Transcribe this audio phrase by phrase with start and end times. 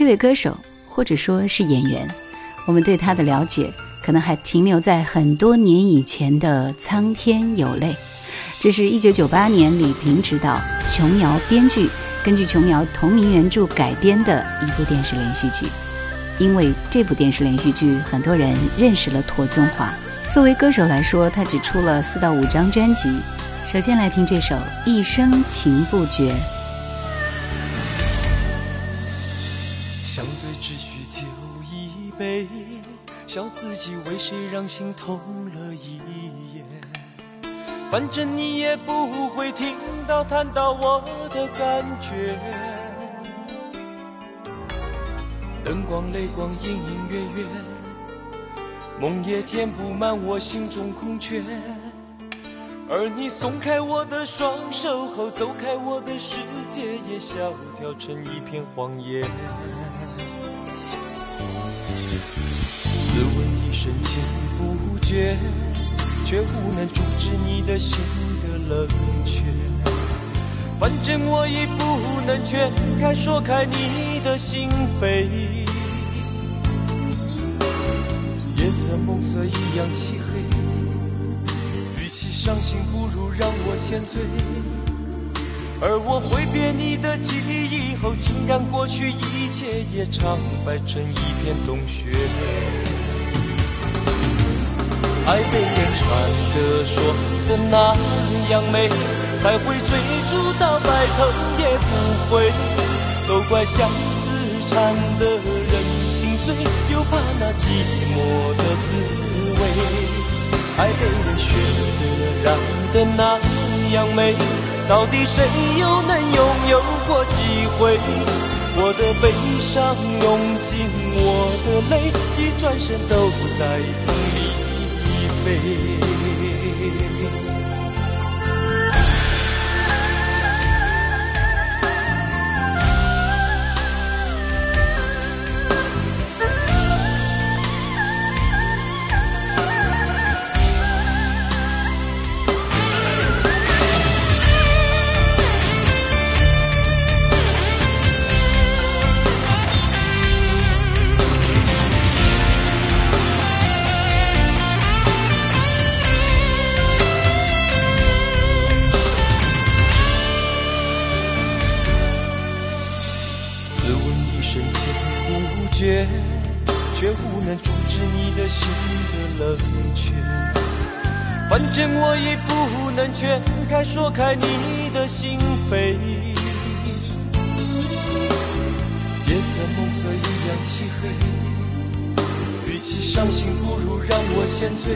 [0.00, 0.56] 这位歌手
[0.88, 2.08] 或者说是演员，
[2.66, 3.70] 我们对他的了解
[4.02, 7.88] 可能还停留在很多年以前的《苍天有泪》。
[8.58, 10.58] 这是一九九八年李平执导、
[10.88, 11.90] 琼瑶编剧，
[12.24, 15.66] 根据琼瑶同名原著改编的一部电视连续剧。
[16.38, 19.92] 因为这部电视连续剧，很多人认识了陀宗华。
[20.30, 23.20] 作为歌手来说，他只出了四到五张专辑。
[23.70, 24.54] 首先来听这首
[24.86, 26.32] 《一生情不绝》。
[32.30, 32.46] 泪，
[33.26, 35.18] 笑自己为谁让心痛
[35.52, 35.96] 了一
[36.54, 36.64] 夜。
[37.90, 39.74] 反正你也不会听
[40.06, 42.38] 到谈到我的感觉。
[45.64, 47.46] 灯光泪光隐隐约约，
[49.00, 51.42] 梦也填不满我心中空缺。
[52.88, 59.24] 而你松开我的双手后，走开我的世界也萧条成一片荒野。
[63.82, 64.20] 深情
[64.58, 65.38] 不绝，
[66.26, 67.96] 却无能阻止你的心
[68.42, 68.86] 的冷
[69.24, 69.42] 却。
[70.78, 72.70] 反正我已不能全
[73.00, 74.68] 开说开你的心
[75.00, 75.24] 扉。
[78.58, 80.42] 夜色梦色一样漆黑。
[82.02, 84.20] 与其伤心不如让我先醉，
[85.80, 92.10] 而我挥别你的记忆后，竟然过去一切也苍白成一片冬雪。
[95.30, 96.02] 爱被人传
[96.56, 97.00] 的说
[97.48, 97.94] 的那
[98.50, 98.88] 样美，
[99.38, 101.18] 才会追逐到白头
[101.56, 101.88] 也不
[102.28, 102.50] 回。
[103.28, 105.24] 都怪相思缠的
[105.70, 106.52] 人心碎，
[106.92, 107.70] 又怕那寂
[108.10, 108.16] 寞
[108.56, 108.90] 的滋
[109.54, 109.62] 味。
[110.76, 111.54] 爱被人学
[112.00, 112.02] 的
[112.42, 112.46] 让
[112.92, 113.22] 的那
[113.94, 114.34] 样美，
[114.88, 115.46] 到底谁
[115.78, 116.38] 又能拥
[116.70, 117.36] 有过几
[117.78, 117.96] 回？
[118.82, 120.26] 我的悲伤用
[120.60, 124.39] 尽我的泪，一转身都在风里
[125.44, 127.19] 飞。
[171.50, 175.36] 反正我已不能全开说开你的心
[175.68, 175.98] 扉，
[179.26, 181.08] 夜色梦色一样漆黑，
[182.70, 184.94] 与其伤心不如让我先醉。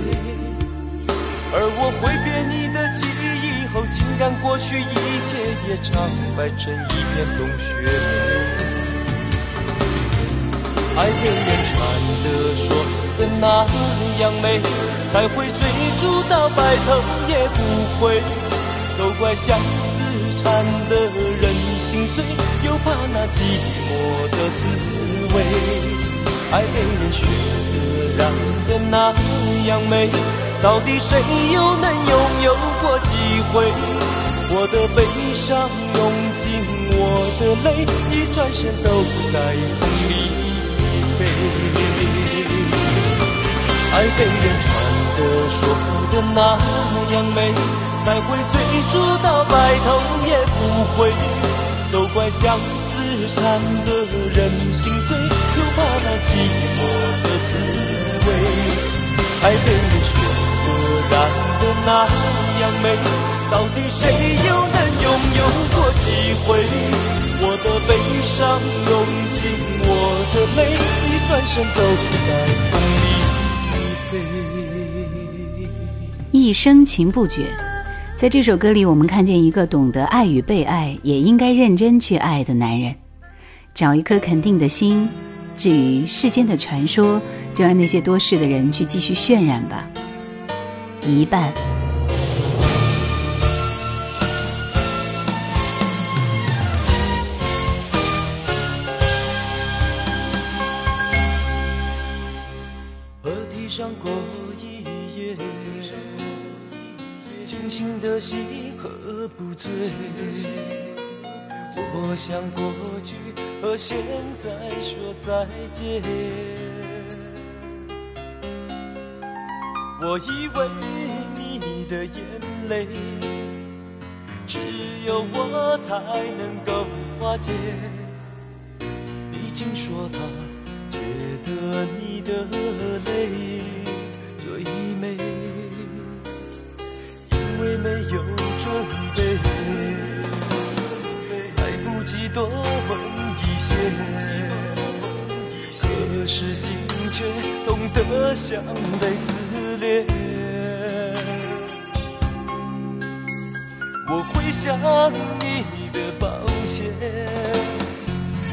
[1.56, 3.04] 而我挥别你的记
[3.42, 4.94] 忆后，竟然过去一
[5.24, 5.36] 切
[5.68, 7.66] 也苍白成一片冬雪。
[10.96, 11.74] 爱被人传
[12.22, 12.64] 的说
[13.18, 13.66] 的那
[14.20, 14.62] 样美。
[15.14, 15.62] 才会追
[15.96, 17.62] 逐到白头也不
[18.00, 18.20] 回，
[18.98, 20.96] 都怪相思缠的
[21.40, 22.24] 人心碎，
[22.64, 23.44] 又怕那寂
[23.78, 24.60] 寞的滋
[25.32, 25.36] 味。
[26.50, 27.26] 爱被人学
[27.78, 28.28] 的让
[28.66, 29.14] 的那
[29.68, 30.10] 样美，
[30.60, 33.14] 到底谁又能拥有过几
[33.52, 33.72] 回？
[34.50, 36.44] 我的悲伤用尽
[36.90, 38.90] 我的泪，一转身都
[39.32, 40.12] 在风里
[41.16, 41.20] 飞。
[43.92, 44.83] 爱被人传。
[45.16, 45.58] 的说
[46.10, 46.40] 的那
[47.12, 47.52] 样美，
[48.04, 48.54] 才会追
[48.90, 48.92] 逐
[49.22, 49.54] 到白
[49.84, 49.86] 头
[50.26, 50.58] 也不
[50.94, 51.12] 回。
[51.92, 52.92] 都怪相思
[53.32, 53.40] 缠
[53.84, 53.88] 的
[54.34, 56.28] 人心碎，又怕那寂
[56.74, 56.78] 寞
[57.22, 57.50] 的滋
[58.26, 58.28] 味。
[59.42, 60.12] 爱被你选
[60.64, 60.68] 的
[61.10, 61.12] 染
[61.60, 61.88] 的那
[62.60, 62.86] 样美，
[63.50, 64.02] 到底谁
[64.44, 65.40] 又能拥有
[65.76, 66.04] 过几
[66.44, 66.48] 回？
[67.46, 67.90] 我的悲
[68.24, 68.58] 伤
[68.90, 68.92] 用
[69.30, 69.40] 尽
[69.86, 69.88] 我
[70.32, 70.58] 的泪，
[71.06, 71.78] 一转身都
[72.26, 72.28] 在
[76.36, 77.42] 一生情不绝，
[78.16, 82.92] 在这首歌里，我们看见一个懂得爱与被爱，也应该认真去爱的男人。
[83.72, 85.08] 找一颗肯定的心。
[85.56, 87.22] 至于世间的传说，
[87.54, 89.88] 就让那些多事的人去继续渲染吧。
[91.06, 91.52] 一半。
[103.22, 104.10] 河堤上过
[107.64, 109.70] 清醒的心喝不醉，
[111.94, 112.70] 我想过
[113.02, 113.16] 去
[113.62, 113.96] 和现
[114.38, 114.50] 在
[114.82, 116.02] 说再见。
[119.98, 120.68] 我以为
[121.34, 122.22] 你的眼
[122.68, 122.86] 泪
[124.46, 124.58] 只
[125.06, 125.94] 有我才
[126.36, 126.84] 能够
[127.18, 127.50] 化解，
[129.32, 130.18] 你竟说他
[130.90, 130.98] 觉
[131.46, 132.44] 得你的
[133.06, 133.30] 泪
[137.84, 138.16] 没有
[138.62, 138.64] 准
[139.14, 139.20] 备，
[141.58, 142.90] 来不及多问
[143.42, 143.76] 一些，
[145.82, 145.84] 可
[146.26, 146.78] 是心
[147.12, 147.24] 却
[147.66, 148.64] 痛得像
[148.98, 150.06] 被撕裂。
[154.08, 154.64] 我会想
[155.40, 155.44] 你
[155.92, 156.26] 的保
[156.64, 156.86] 险，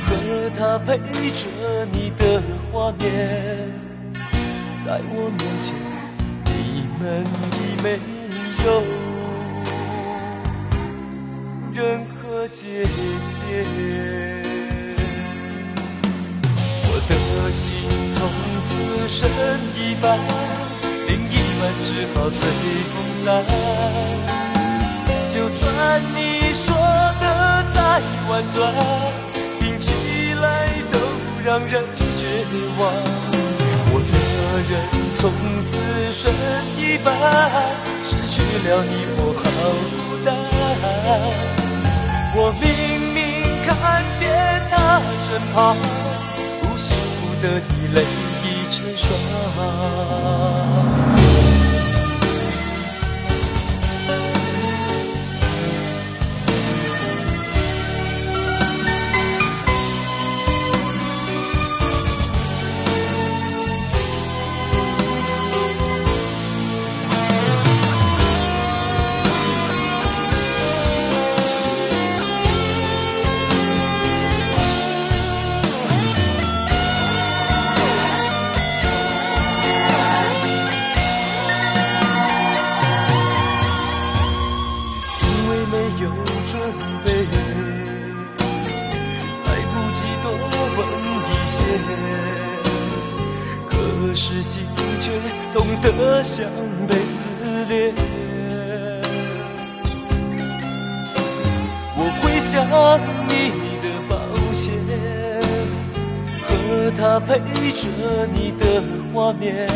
[0.06, 0.10] 和
[0.58, 0.98] 他陪
[1.32, 1.48] 着
[1.94, 3.08] 你的画面，
[4.84, 5.74] 在我面前，
[6.48, 7.24] 你们
[7.54, 7.98] 已没
[8.66, 8.68] 有
[11.74, 13.66] 任何界限。
[16.84, 17.12] 我的
[17.52, 18.18] 心从
[18.68, 18.70] 此
[19.08, 19.20] 剩
[19.76, 20.20] 一半，
[21.08, 22.40] 另一半只好随
[22.92, 23.26] 风散。
[25.30, 26.76] 就算你说
[27.22, 27.24] 的
[27.74, 27.80] 再
[28.28, 28.60] 婉转，
[29.60, 29.88] 听起
[30.42, 31.00] 来都
[31.46, 31.74] 让人
[32.18, 32.22] 绝
[32.78, 32.82] 望。
[33.94, 34.14] 我的
[34.70, 34.72] 人
[35.16, 35.32] 从
[35.64, 35.72] 此
[36.12, 36.22] 剩
[36.78, 37.08] 一半，
[38.04, 39.44] 失去了你我好
[39.96, 41.61] 孤单。
[42.34, 42.64] 我明
[43.14, 43.20] 明
[43.66, 44.22] 看见
[44.70, 45.76] 他身旁，
[46.62, 47.98] 不幸福的你泪
[48.46, 49.10] 已成霜。
[109.42, 109.68] 面，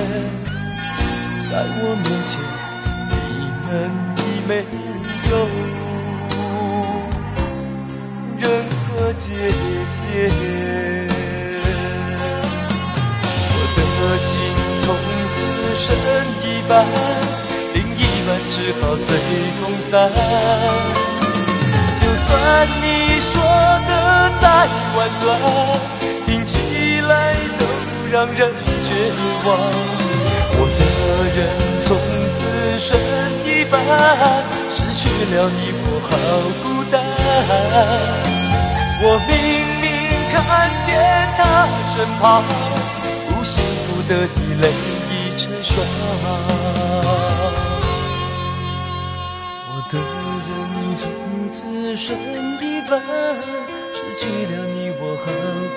[1.49, 1.51] 在
[1.81, 2.31] 我面前，
[3.17, 3.27] 你
[3.65, 3.67] 们
[4.15, 4.51] 已没
[5.31, 5.33] 有
[8.37, 8.43] 任
[8.85, 9.25] 何界
[9.83, 9.95] 限。
[13.49, 13.77] 我的
[14.19, 14.29] 心
[14.83, 14.85] 从
[15.33, 15.35] 此
[15.81, 15.83] 剩
[16.45, 16.71] 一半，
[17.73, 19.07] 另一半只好随
[19.59, 19.93] 风散。
[21.97, 22.29] 就算
[22.83, 22.85] 你
[23.19, 23.33] 说
[23.87, 23.91] 的
[24.39, 24.45] 再
[24.95, 25.25] 婉转，
[26.27, 26.53] 听起
[27.01, 27.61] 来都
[28.11, 28.53] 让人
[28.85, 28.89] 绝
[29.45, 29.47] 望。
[30.57, 30.81] 我的
[31.35, 31.37] 人
[31.81, 31.87] 从
[32.35, 32.39] 此
[32.79, 32.87] 剩
[33.43, 33.73] 一半，
[34.69, 35.03] 失去
[35.33, 36.09] 了你我好
[36.61, 36.93] 孤单。
[39.01, 39.31] 我明
[39.81, 39.85] 明
[40.31, 40.33] 看
[40.85, 40.87] 见
[41.35, 41.39] 他
[41.91, 42.23] 身旁，
[43.27, 43.53] 不幸
[43.83, 44.63] 福的你泪
[45.11, 45.73] 已成霜。
[49.67, 49.93] 我的
[50.47, 50.49] 人
[50.95, 51.03] 从
[51.49, 51.55] 此
[51.95, 52.15] 剩
[52.61, 52.93] 一半，
[53.93, 55.25] 失去了你我好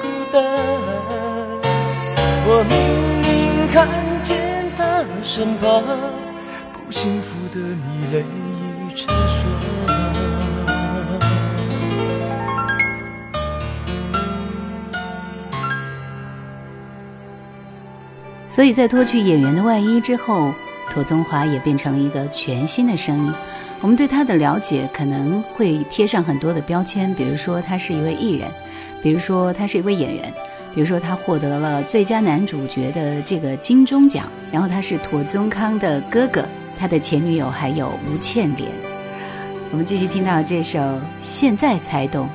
[0.00, 1.57] 孤单。
[2.50, 2.72] 我明
[3.20, 3.86] 明看
[4.24, 5.84] 见他身旁，
[6.72, 9.44] 不幸福的你泪已成霜。
[18.48, 20.50] 所以在脱去演员的外衣之后，
[20.90, 23.34] 妥宗华也变成了一个全新的声音。
[23.82, 28.48] 我们对他的了解可能会贴上很多的标签，比如说他是一位艺人，
[29.02, 30.32] 比如说他是一位演员，
[30.78, 36.46] 比如说他获得了最佳男主角的这个金钟奖，然后他是妥宗康的哥哥，
[36.78, 38.70] 他的前女友还有吴倩莲。
[39.72, 40.78] 我们继续听到这首
[41.20, 42.26] 《现在才懂》。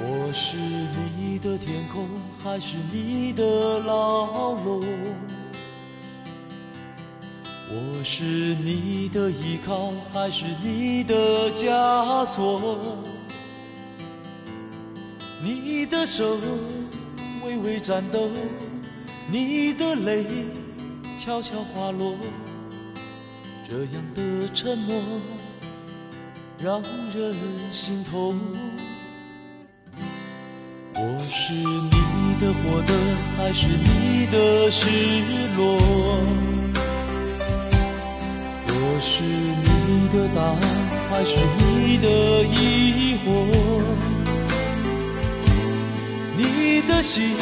[0.00, 2.06] 我是你的天空，
[2.42, 3.44] 还是你的
[3.80, 4.82] 牢笼？
[7.68, 12.78] 我是你的依靠，还是你的枷锁？
[15.42, 16.24] 你的手
[17.44, 18.30] 微微颤抖，
[19.30, 20.24] 你的泪
[21.18, 22.16] 悄悄滑落，
[23.68, 24.96] 这样的沉默
[26.58, 27.34] 让人
[27.70, 28.40] 心痛。
[30.94, 32.94] 我是你的获得，
[33.36, 34.88] 还是你的失
[35.54, 35.76] 落？
[38.66, 40.60] 我是你的答案，
[41.10, 42.08] 还是你的
[42.44, 44.13] 疑惑？
[47.04, 47.36] 心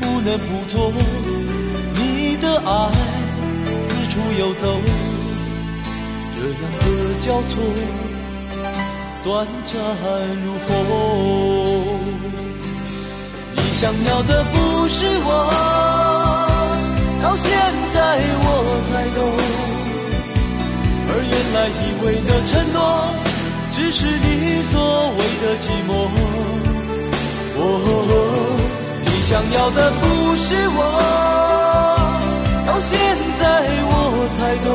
[0.00, 0.92] 不能不做，
[1.94, 2.70] 你的爱
[3.88, 4.64] 四处游走，
[6.32, 6.84] 这样的
[7.20, 7.52] 交错
[9.24, 9.28] 短
[9.66, 9.76] 暂
[10.44, 10.68] 如风。
[13.56, 14.54] 你想要的不
[14.88, 15.28] 是我，
[17.22, 17.50] 到现
[17.92, 17.98] 在
[18.42, 18.46] 我
[18.88, 19.18] 才懂，
[21.08, 22.78] 而原来以为的承诺，
[23.72, 24.74] 只是你所
[25.10, 25.90] 谓的寂寞。
[29.30, 30.78] 想要的不是我，
[32.66, 32.98] 到现
[33.38, 33.42] 在
[33.86, 34.68] 我才懂，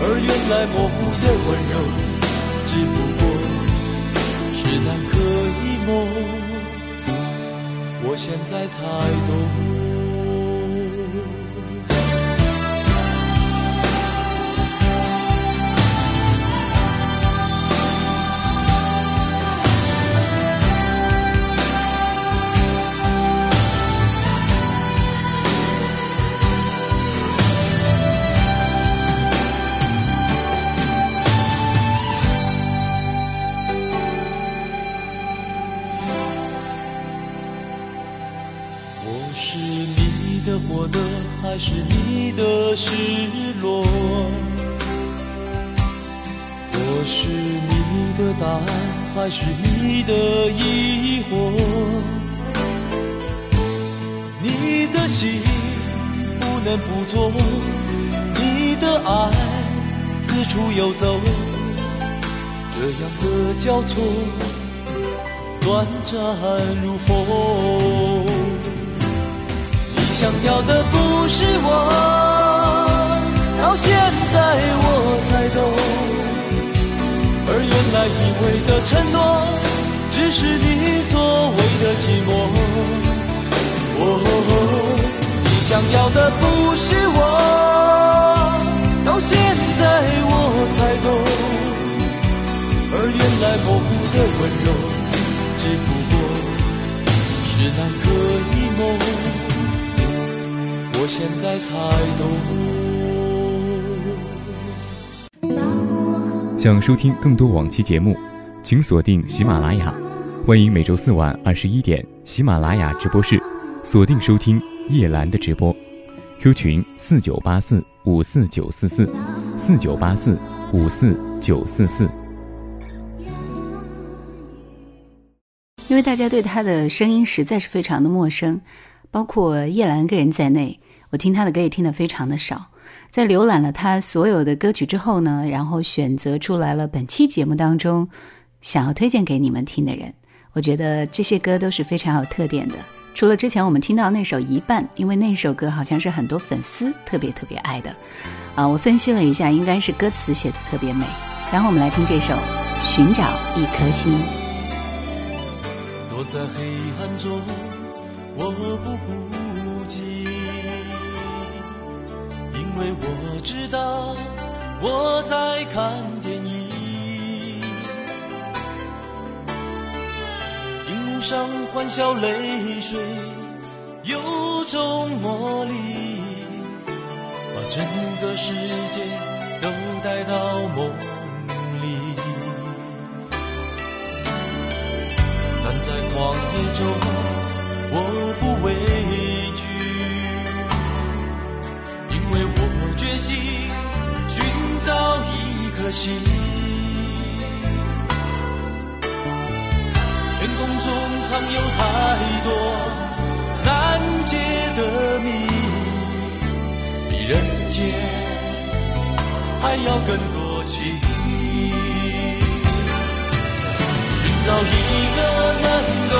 [0.00, 1.74] 而原来模糊的温柔，
[2.68, 3.20] 只不过
[4.54, 5.12] 是南柯
[5.58, 5.90] 一梦，
[8.04, 8.78] 我现在才
[9.26, 9.87] 懂。
[41.50, 42.92] 还是你的失
[43.62, 43.82] 落，
[46.72, 46.76] 我
[47.06, 47.72] 是你
[48.18, 48.66] 的答案，
[49.14, 50.12] 还是你的
[50.50, 51.32] 疑惑？
[54.42, 55.40] 你的心
[56.38, 57.32] 不能不做，
[58.34, 59.30] 你的爱
[60.26, 61.18] 四处游走，
[62.72, 64.04] 这样的交错，
[65.62, 66.14] 短暂
[66.84, 68.37] 如风。
[70.18, 71.68] 想要的不是我，
[73.62, 73.86] 到现
[74.34, 74.36] 在
[74.82, 74.84] 我
[75.30, 75.62] 才懂，
[77.46, 79.16] 而原来以为的承诺，
[80.10, 80.66] 只是你
[81.04, 81.14] 所
[81.54, 82.30] 谓的寂寞。
[84.00, 84.02] 哦，
[85.44, 86.42] 你想要的不
[86.74, 87.18] 是我，
[89.06, 89.38] 到现
[89.78, 89.86] 在
[90.26, 90.34] 我
[90.74, 91.06] 才懂，
[92.90, 94.68] 而原来模糊的温柔，
[95.58, 96.12] 只不过
[97.46, 98.04] 是那个
[98.50, 98.82] 一梦。
[101.38, 101.74] 在才
[102.18, 102.28] 懂。
[106.58, 108.16] 想收听更多往期节目，
[108.62, 109.94] 请锁定喜马拉雅。
[110.44, 113.40] 欢迎每周四晚二十一点喜马拉雅直播室
[113.84, 115.74] 锁定收听叶兰的直播。
[116.40, 119.08] Q 群四九八四五四九四四
[119.56, 120.38] 四九八四
[120.72, 122.08] 五四九四四。
[125.88, 128.60] 因为大家对他的声音实在是非常的陌生，
[129.10, 130.78] 包括叶兰个人在内。
[131.10, 132.66] 我听他的歌也听得非常的少，
[133.10, 138.08] 在浏览了他所有的歌曲之后呢，然后选择出来了本期节目当中
[138.60, 140.12] 想要推荐给你们听的人。
[140.52, 142.74] 我觉得这些歌都是非常有特点的。
[143.14, 147.94] 除了之前我们听到那首《一半》，因为那首歌好像是很多粉丝特别特别爱的，
[148.54, 151.04] 啊，我分析了一下，应该是歌词写的特别美。
[151.50, 152.34] 然后我们来听这首
[152.80, 154.12] 《寻找一颗心》。
[156.12, 156.62] 落在黑
[157.00, 157.40] 暗中，
[158.36, 159.37] 我不顾。
[162.80, 164.14] 因为我知道
[164.80, 166.70] 我在看电影，
[170.86, 171.44] 荧幕上
[171.74, 173.00] 欢笑泪水
[174.04, 174.20] 有
[174.68, 175.72] 种魔力，
[177.56, 177.84] 把整
[178.20, 178.54] 个世
[178.92, 179.02] 界
[179.60, 179.68] 都
[180.00, 180.88] 带到梦
[181.82, 182.14] 里。
[185.64, 186.86] 但在旷野中，
[187.90, 187.96] 我
[188.38, 188.42] 不
[193.08, 193.34] 决心
[194.28, 194.44] 寻
[194.84, 194.92] 找
[195.32, 196.12] 一颗心，
[200.38, 200.86] 天空中
[201.22, 201.80] 藏有太
[202.44, 202.52] 多
[203.64, 203.68] 难
[204.26, 204.36] 解
[204.76, 204.80] 的
[205.20, 205.26] 谜，
[207.08, 207.32] 比人
[207.72, 207.78] 间
[209.62, 210.76] 还要更多情。
[214.20, 214.66] 寻找一
[215.16, 215.18] 个
[215.62, 215.66] 能
[216.10, 216.14] 够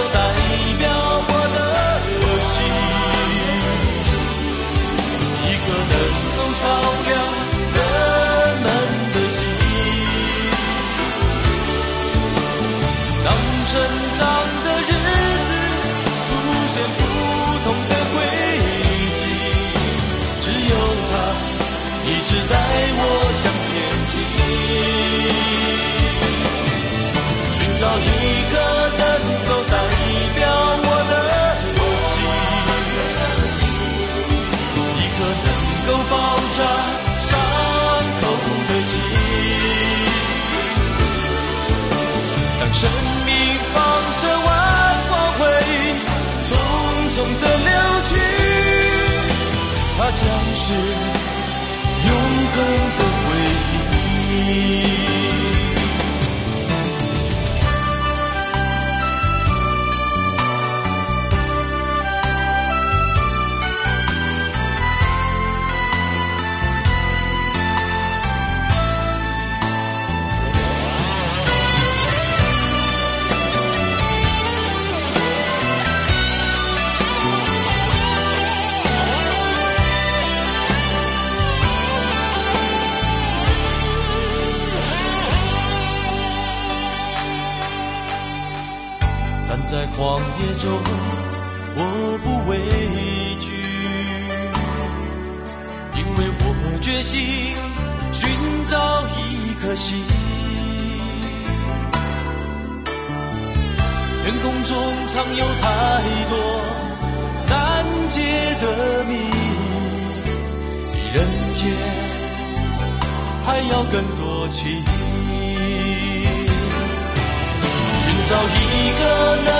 [118.28, 119.57] 找一个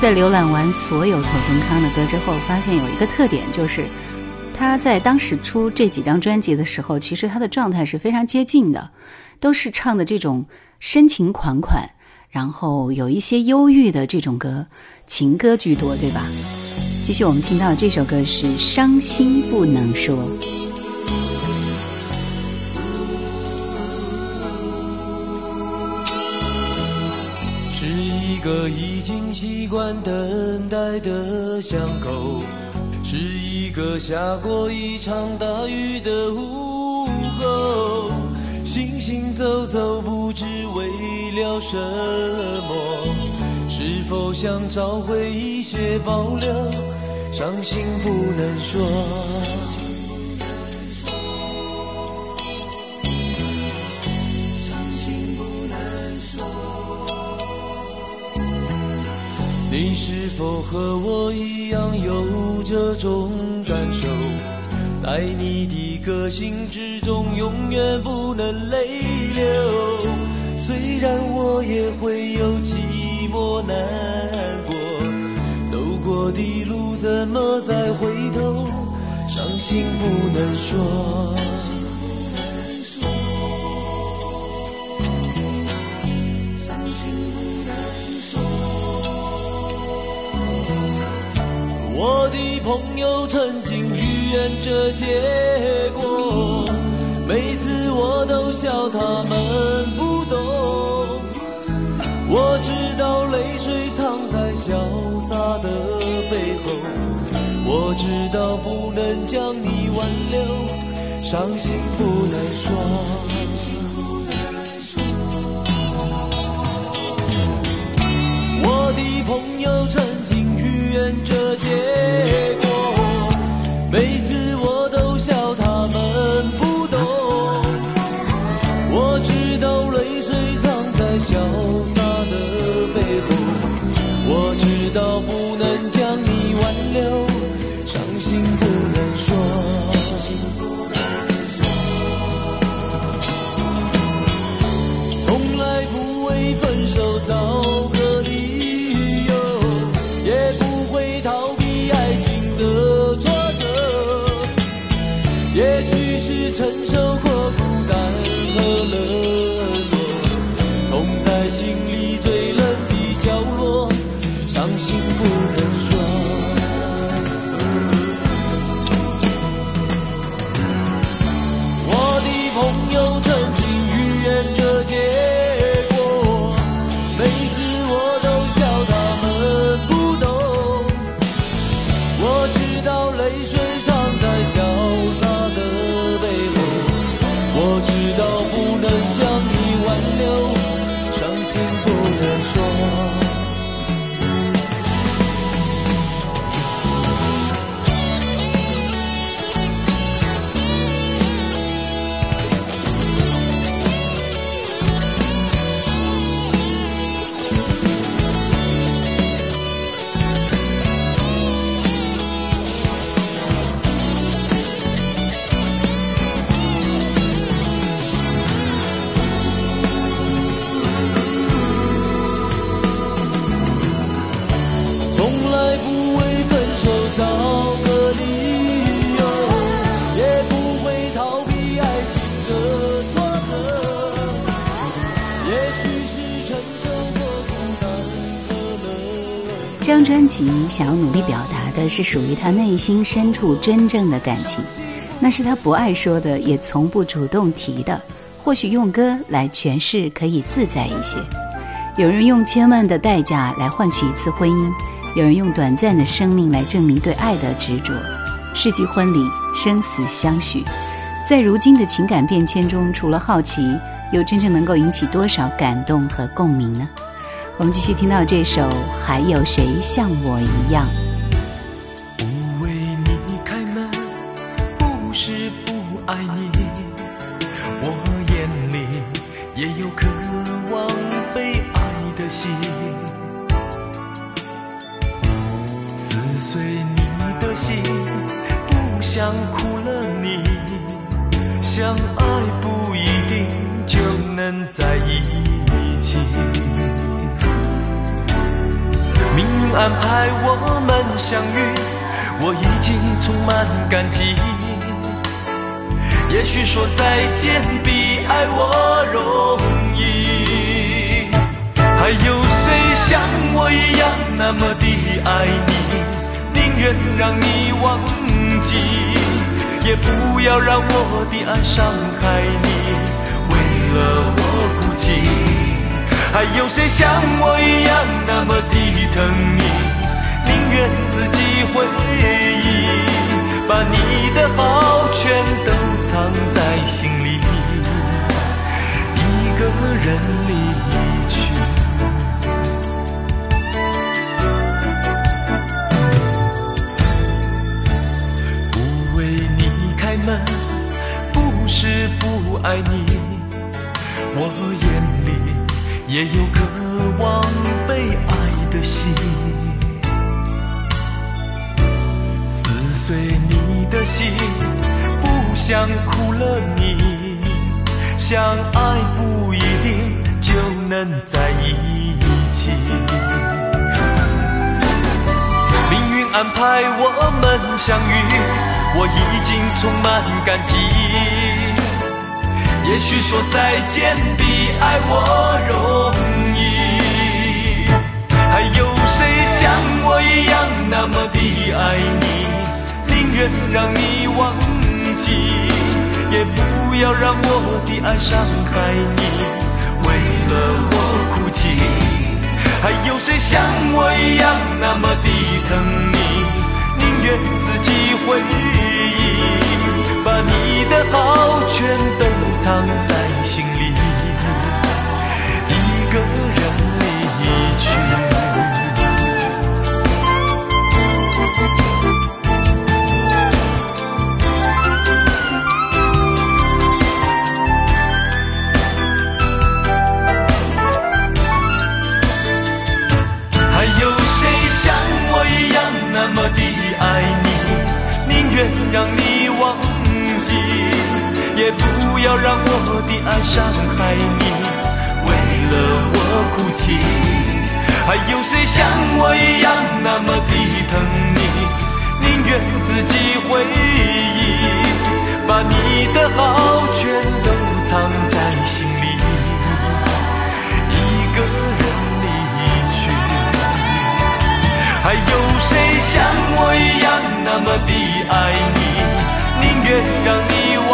[0.00, 3.84] 在浏览完所有妥宗康的歌之后，发现有一个特点，就是
[4.54, 8.90] 他在当时出这几张专辑的时候，其实他的状态是非常接近的，
[9.38, 10.46] 都是唱的这种
[10.78, 11.86] 深情款款，
[12.30, 14.66] 然后有一些忧郁的这种歌，
[15.06, 16.22] 情歌居多，对吧？
[17.04, 20.16] 继续，我们听到的这首歌是《伤心不能说》。
[28.40, 32.42] 个已经习惯等待的巷口，
[33.04, 37.06] 是一个下过一场大雨的午
[37.38, 38.10] 后，
[38.64, 46.50] 行行走走不知为了什么，是否想找回一些保留，
[47.32, 48.80] 伤心不能说。
[60.62, 63.30] 和我一样有这种
[63.66, 64.06] 感受？
[65.02, 68.86] 在你的个性之中，永远不能泪
[69.34, 69.44] 流。
[70.66, 72.76] 虽然我也会有寂
[73.32, 73.74] 寞难
[74.66, 74.74] 过，
[75.70, 78.68] 走过的路怎么再回头？
[79.26, 81.34] 伤心不能说。
[92.62, 95.06] 朋友曾经预言这结
[95.94, 96.68] 果，
[97.26, 100.38] 每次我都笑他们不懂。
[102.28, 104.68] 我知道泪水藏在潇
[105.28, 105.68] 洒的
[106.30, 106.70] 背后，
[107.64, 110.38] 我知道不能将你挽留，
[111.22, 112.19] 伤心不
[240.10, 244.60] 专辑想要努力表达的是属于他内心深处真正的感情，
[245.20, 248.02] 那是他不爱说的，也从不主动提的。
[248.42, 251.16] 或许用歌来诠释可以自在一些。
[251.96, 254.72] 有人用千万的代价来换取一次婚姻，
[255.14, 257.94] 有人用短暂的生命来证明对爱的执着。
[258.52, 260.64] 世纪婚礼，生死相许，
[261.24, 263.62] 在如今的情感变迁中，除了好奇，
[264.10, 266.88] 又真正能够引起多少感动和共鸣呢？
[267.60, 268.62] 我们继续听到这首
[269.04, 270.88] 《还有谁像我一样》。
[306.64, 309.16] 说再见比爱我容
[309.96, 311.30] 易，
[311.98, 313.20] 还有谁像
[313.54, 314.02] 我一样
[314.36, 314.84] 那么的
[315.24, 315.28] 爱
[315.66, 315.72] 你？
[316.52, 317.98] 宁愿让你忘
[318.62, 318.76] 记，
[319.84, 321.78] 也不要让我的爱伤
[322.20, 322.22] 害
[322.62, 322.68] 你。
[323.50, 323.54] 为
[323.94, 323.98] 了
[324.36, 324.40] 我
[324.80, 325.04] 哭泣。
[326.32, 327.90] 还有谁像我一样
[328.26, 328.74] 那么的
[329.12, 329.16] 疼
[329.56, 329.59] 你？
[340.10, 340.18] 人
[340.48, 340.52] 离
[341.28, 341.34] 去。
[348.72, 348.74] 不
[349.16, 349.18] 为
[349.56, 349.62] 你
[349.96, 350.28] 开门，
[351.32, 353.06] 不是不爱你，
[354.34, 354.38] 我
[354.82, 354.84] 眼
[355.24, 355.28] 里。
[356.08, 356.58] 也有渴
[357.22, 357.40] 望
[357.86, 358.32] 被爱
[358.68, 359.14] 的心，
[362.64, 362.64] 撕
[363.06, 364.26] 碎你的心，
[365.22, 367.19] 不想苦了你。
[368.30, 368.78] 相爱
[369.16, 370.54] 不一定就
[370.88, 371.74] 能在一
[372.52, 372.70] 起，
[375.90, 376.60] 命运安排
[377.00, 377.02] 我
[377.42, 377.42] 们
[377.76, 378.12] 相遇，
[378.94, 380.70] 我已经充满感激。
[382.88, 384.44] 也许说再见比
[384.80, 385.12] 爱我
[385.68, 385.74] 容
[386.54, 386.58] 易，
[388.30, 389.18] 还有谁
[389.58, 389.60] 像
[390.04, 390.54] 我一样
[390.88, 391.36] 那么的
[391.72, 392.24] 爱你？
[393.12, 393.98] 宁愿让你
[394.38, 394.54] 忘
[395.18, 395.26] 记，
[396.30, 397.49] 也不要让我
[398.04, 399.22] 爱伤害你。
[400.02, 400.08] 为
[400.50, 400.52] 了
[400.92, 400.94] 我
[401.34, 401.60] 哭泣，
[402.82, 403.60] 还有谁像
[403.94, 404.44] 我一样
[404.80, 405.28] 那么的
[405.68, 405.70] 疼
[406.12, 406.16] 你？
[406.98, 407.28] 宁愿
[407.64, 407.88] 自己
[408.26, 408.52] 回忆，
[410.24, 410.50] 把你
[410.90, 411.16] 的好
[411.68, 411.78] 全
[412.18, 412.22] 都。
[412.62, 413.10] 藏在
[413.42, 413.94] 心里，
[442.22, 443.98] 要让我的爱伤害
[444.38, 444.44] 你，
[445.24, 445.28] 为
[445.70, 445.74] 了
[446.12, 446.16] 我
[446.54, 446.82] 哭泣。
[448.06, 448.76] 还有谁像
[449.18, 450.52] 我一样那么的
[450.90, 450.92] 疼
[451.34, 451.40] 你？
[452.20, 452.50] 宁愿
[452.86, 453.12] 自己
[453.48, 454.42] 回忆，
[455.48, 455.72] 把你
[456.12, 456.38] 的好
[456.92, 457.00] 全
[457.42, 457.48] 都
[457.88, 457.90] 藏
[458.30, 459.06] 在心里，
[460.90, 460.94] 一
[461.34, 461.38] 个
[461.78, 461.82] 人
[462.22, 462.24] 离
[462.92, 463.00] 去。
[465.02, 465.18] 还有
[465.58, 466.12] 谁像
[466.58, 467.08] 我一样
[467.44, 467.90] 那么的
[468.28, 468.32] 爱
[468.74, 468.78] 你？
[469.62, 469.88] 宁愿
[470.24, 470.52] 让你
[470.90, 470.92] 忘，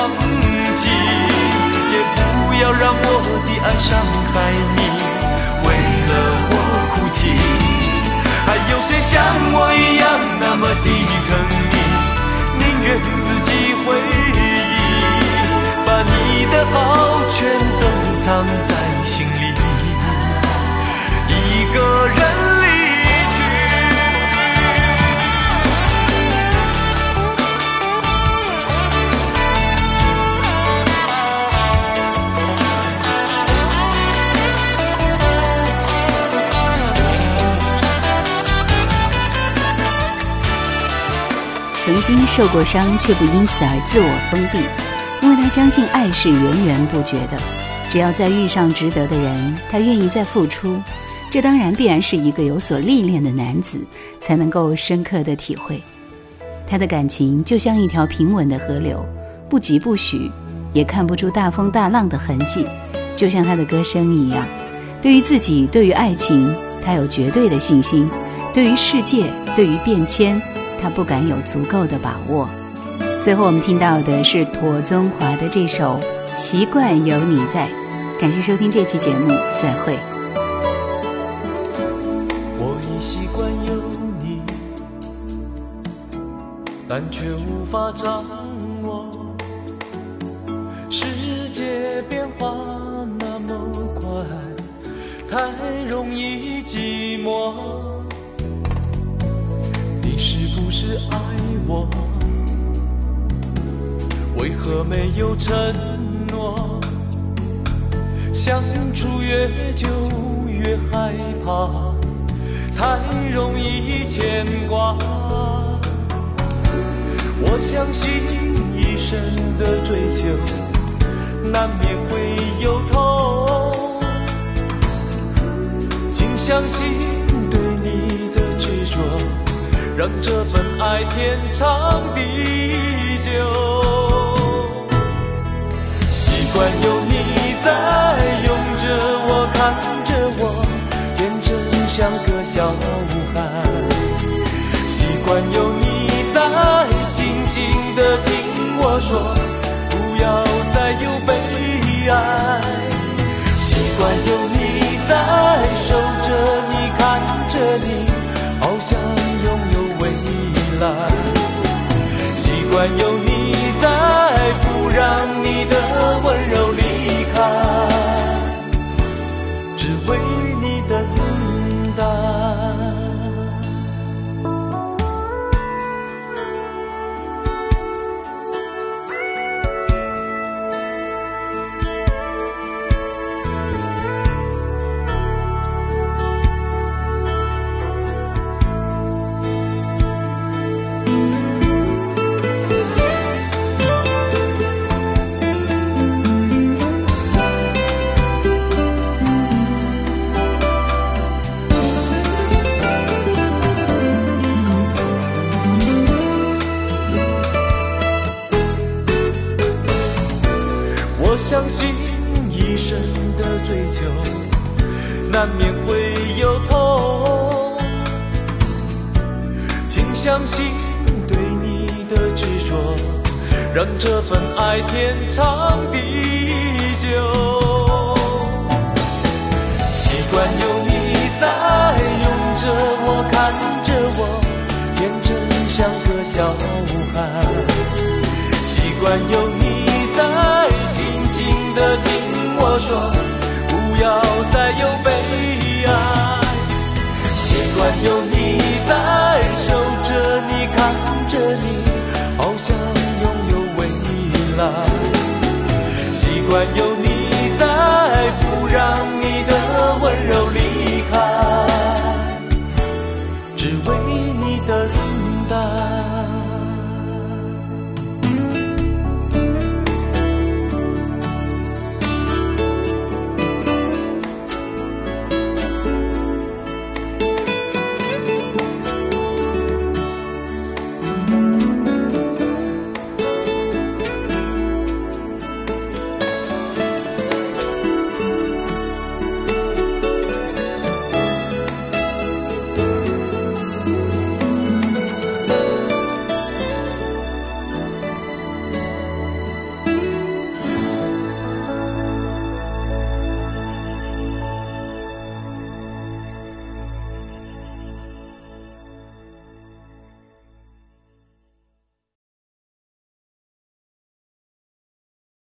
[2.79, 3.05] 让我
[3.47, 3.89] 的爱伤
[4.33, 4.35] 害
[4.77, 4.81] 你。
[5.65, 5.69] 为
[6.09, 6.13] 了
[6.51, 6.55] 我
[6.95, 7.19] 哭泣，
[8.47, 9.13] 还有谁像
[9.53, 10.05] 我一样
[10.41, 10.89] 那么的
[11.27, 11.29] 疼
[11.73, 11.77] 你？
[12.59, 12.87] 宁愿
[13.27, 13.51] 自己
[13.85, 13.87] 回
[14.35, 14.39] 忆，
[15.85, 16.75] 把你的好
[17.31, 17.37] 全
[17.81, 17.83] 都
[18.25, 18.27] 藏
[18.69, 18.71] 在
[19.05, 19.45] 心里。
[21.29, 21.33] 一
[21.75, 21.77] 个
[22.09, 22.36] 人。
[42.07, 44.59] 经受过伤，却不因此而自我封闭，
[45.21, 47.37] 因为他相信爱是源源不绝的。
[47.89, 50.81] 只要再遇上值得的人，他愿意再付出。
[51.29, 53.77] 这当然必然是一个有所历练的男子
[54.21, 55.83] 才能够深刻的体会。
[56.65, 59.05] 他的感情就像一条平稳的河流，
[59.49, 60.31] 不急不徐，
[60.73, 62.65] 也看不出大风大浪的痕迹。
[63.17, 64.47] 就像他的歌声一样，
[65.03, 68.09] 对于自己，对于爱情，他有绝对的信心；
[68.53, 69.25] 对于世界，
[69.57, 70.41] 对于变迁。
[70.81, 72.49] 他不敢有足够的把握。
[73.23, 75.99] 最后，我们听到的是妥宗华的这首
[76.37, 77.69] 《习惯有你在》。
[78.21, 79.29] 感谢收听这期节目，
[79.61, 79.99] 再会。
[82.59, 83.75] 我已习惯有
[84.23, 84.41] 你，
[86.89, 88.25] 但却无法掌
[88.85, 89.07] 握。
[90.89, 92.55] 世界变化
[93.19, 93.55] 那么
[94.01, 94.25] 快，
[95.29, 97.76] 太容易寂寞。
[100.87, 101.19] 是爱
[101.67, 101.89] 我，
[104.37, 105.53] 为何没有承
[106.29, 106.79] 诺？
[108.33, 108.63] 相
[108.95, 109.89] 处越久
[110.49, 111.13] 越害
[111.45, 111.93] 怕，
[112.77, 113.01] 太
[113.35, 114.97] 容易牵挂。
[117.41, 118.09] 我相信
[118.77, 119.19] 一生
[119.59, 120.29] 的追求，
[121.51, 122.95] 难免会有痛。
[126.13, 127.16] 请相信。
[129.97, 132.21] 让这份爱天长地
[133.25, 133.31] 久。
[136.11, 137.13] 习惯有你
[137.65, 137.67] 在，
[138.45, 138.85] 拥着
[139.25, 139.59] 我，看
[140.05, 140.43] 着我，
[141.17, 141.49] 天真
[141.89, 142.69] 像个小
[143.33, 143.37] 孩。
[144.87, 145.85] 习惯有你
[146.35, 146.37] 在，
[147.17, 147.19] 静
[147.51, 147.57] 静
[147.97, 148.29] 的听
[148.79, 149.13] 我说，
[162.99, 163.89] 有你在，
[164.63, 166.83] 不让你的温柔离
[167.35, 167.43] 开，
[211.57, 211.89] 相信
[212.51, 213.01] 一生
[213.39, 214.05] 的追求，
[215.33, 217.79] 难免会有痛。
[219.89, 220.67] 请相信
[221.27, 222.77] 对你的执着，
[223.75, 225.99] 让这份爱天长地
[227.01, 227.09] 久。
[229.95, 230.91] 习惯有你
[231.41, 231.45] 在，
[232.21, 232.27] 拥
[232.61, 232.65] 着
[233.01, 233.35] 我，看
[233.83, 233.89] 着
[234.19, 234.21] 我，
[234.95, 235.27] 天真
[235.69, 236.35] 像个小
[237.15, 237.17] 孩。
[238.67, 239.66] 习惯有你。
[241.77, 242.89] 的听我说，
[243.69, 244.19] 不要
[244.51, 245.11] 再有悲
[245.85, 245.93] 哀。
[247.37, 248.35] 习惯有你
[248.89, 248.91] 在，
[249.69, 249.69] 守
[250.09, 250.09] 着
[250.49, 250.79] 你，看
[251.29, 251.65] 着你，
[252.39, 252.75] 好想
[253.23, 253.81] 拥有未
[254.57, 254.61] 来。
[256.15, 257.07] 习惯有你
[257.59, 257.63] 在，
[258.41, 259.16] 不让。